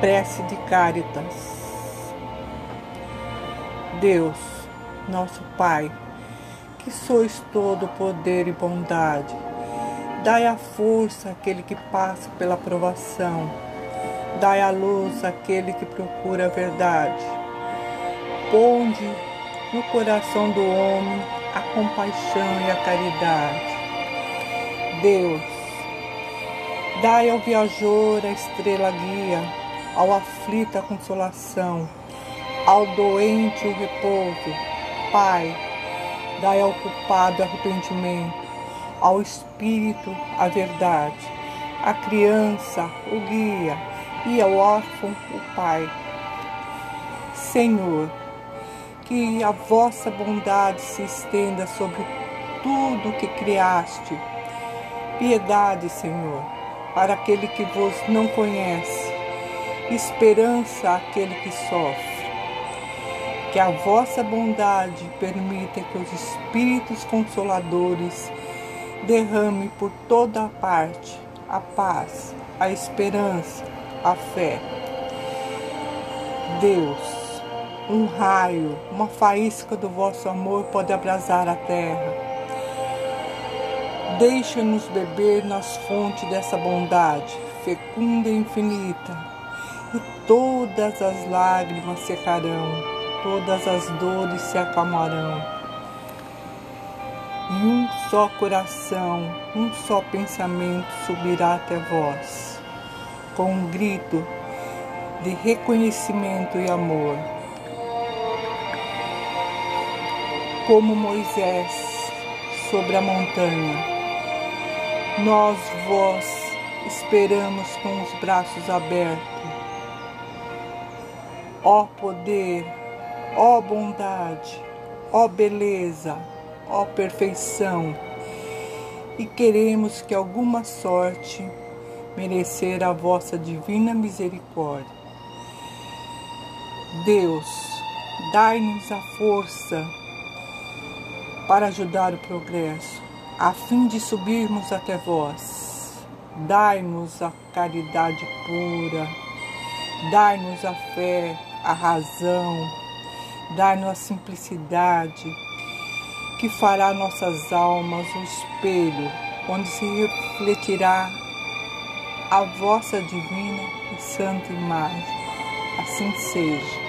[0.00, 1.58] Prece de Cáritas.
[4.00, 4.36] Deus,
[5.08, 5.90] nosso Pai,
[6.78, 9.34] que sois todo poder e bondade,
[10.22, 13.50] dai a força àquele que passa pela provação,
[14.40, 17.24] dai a luz àquele que procura a verdade.
[18.52, 19.10] Ponde
[19.72, 21.20] no coração do homem
[21.56, 23.78] a compaixão e a caridade.
[25.02, 25.42] Deus,
[27.02, 29.67] dai ao viajor a estrela guia,
[29.98, 31.88] ao aflito a consolação,
[32.64, 34.54] ao doente o repouso.
[35.10, 35.52] Pai,
[36.40, 38.38] dai ao culpado arrependimento,
[39.00, 41.18] ao espírito a verdade,
[41.82, 43.76] à criança o guia
[44.24, 45.90] e ao órfão o pai.
[47.34, 48.08] Senhor,
[49.04, 52.06] que a vossa bondade se estenda sobre
[52.62, 54.16] tudo que criaste.
[55.18, 56.44] Piedade, Senhor,
[56.94, 59.17] para aquele que vos não conhece
[59.94, 62.18] esperança àquele que sofre.
[63.52, 68.30] Que a vossa bondade permita que os Espíritos Consoladores
[69.06, 73.64] derrame por toda a parte a paz, a esperança,
[74.04, 74.60] a fé.
[76.60, 77.42] Deus,
[77.88, 82.28] um raio, uma faísca do vosso amor pode abrasar a terra.
[84.18, 89.37] Deixa-nos beber nas fontes dessa bondade, fecunda e infinita,
[89.94, 92.72] e todas as lágrimas secarão,
[93.22, 95.42] todas as dores se acalmarão.
[97.50, 99.22] E um só coração,
[99.56, 102.60] um só pensamento subirá até vós,
[103.34, 104.26] com um grito
[105.22, 107.16] de reconhecimento e amor.
[110.66, 112.12] Como Moisés
[112.70, 113.98] sobre a montanha,
[115.20, 116.52] nós vós
[116.86, 119.57] esperamos com os braços abertos
[121.64, 122.64] Ó poder,
[123.36, 124.62] ó bondade,
[125.12, 126.16] ó beleza,
[126.70, 127.94] ó perfeição,
[129.18, 131.44] e queremos que alguma sorte
[132.16, 134.98] merecer a vossa divina misericórdia.
[137.04, 137.46] Deus,
[138.32, 139.84] dai-nos a força
[141.46, 143.02] para ajudar o progresso,
[143.38, 145.94] a fim de subirmos até vós.
[146.46, 149.08] Dai-nos a caridade pura,
[150.10, 152.66] dai-nos a fé, a razão,
[153.54, 155.30] dar-nos a simplicidade,
[156.40, 159.12] que fará nossas almas um espelho
[159.50, 161.10] onde se refletirá
[162.30, 163.62] a vossa divina
[163.94, 165.04] e santa imagem.
[165.78, 166.87] Assim seja.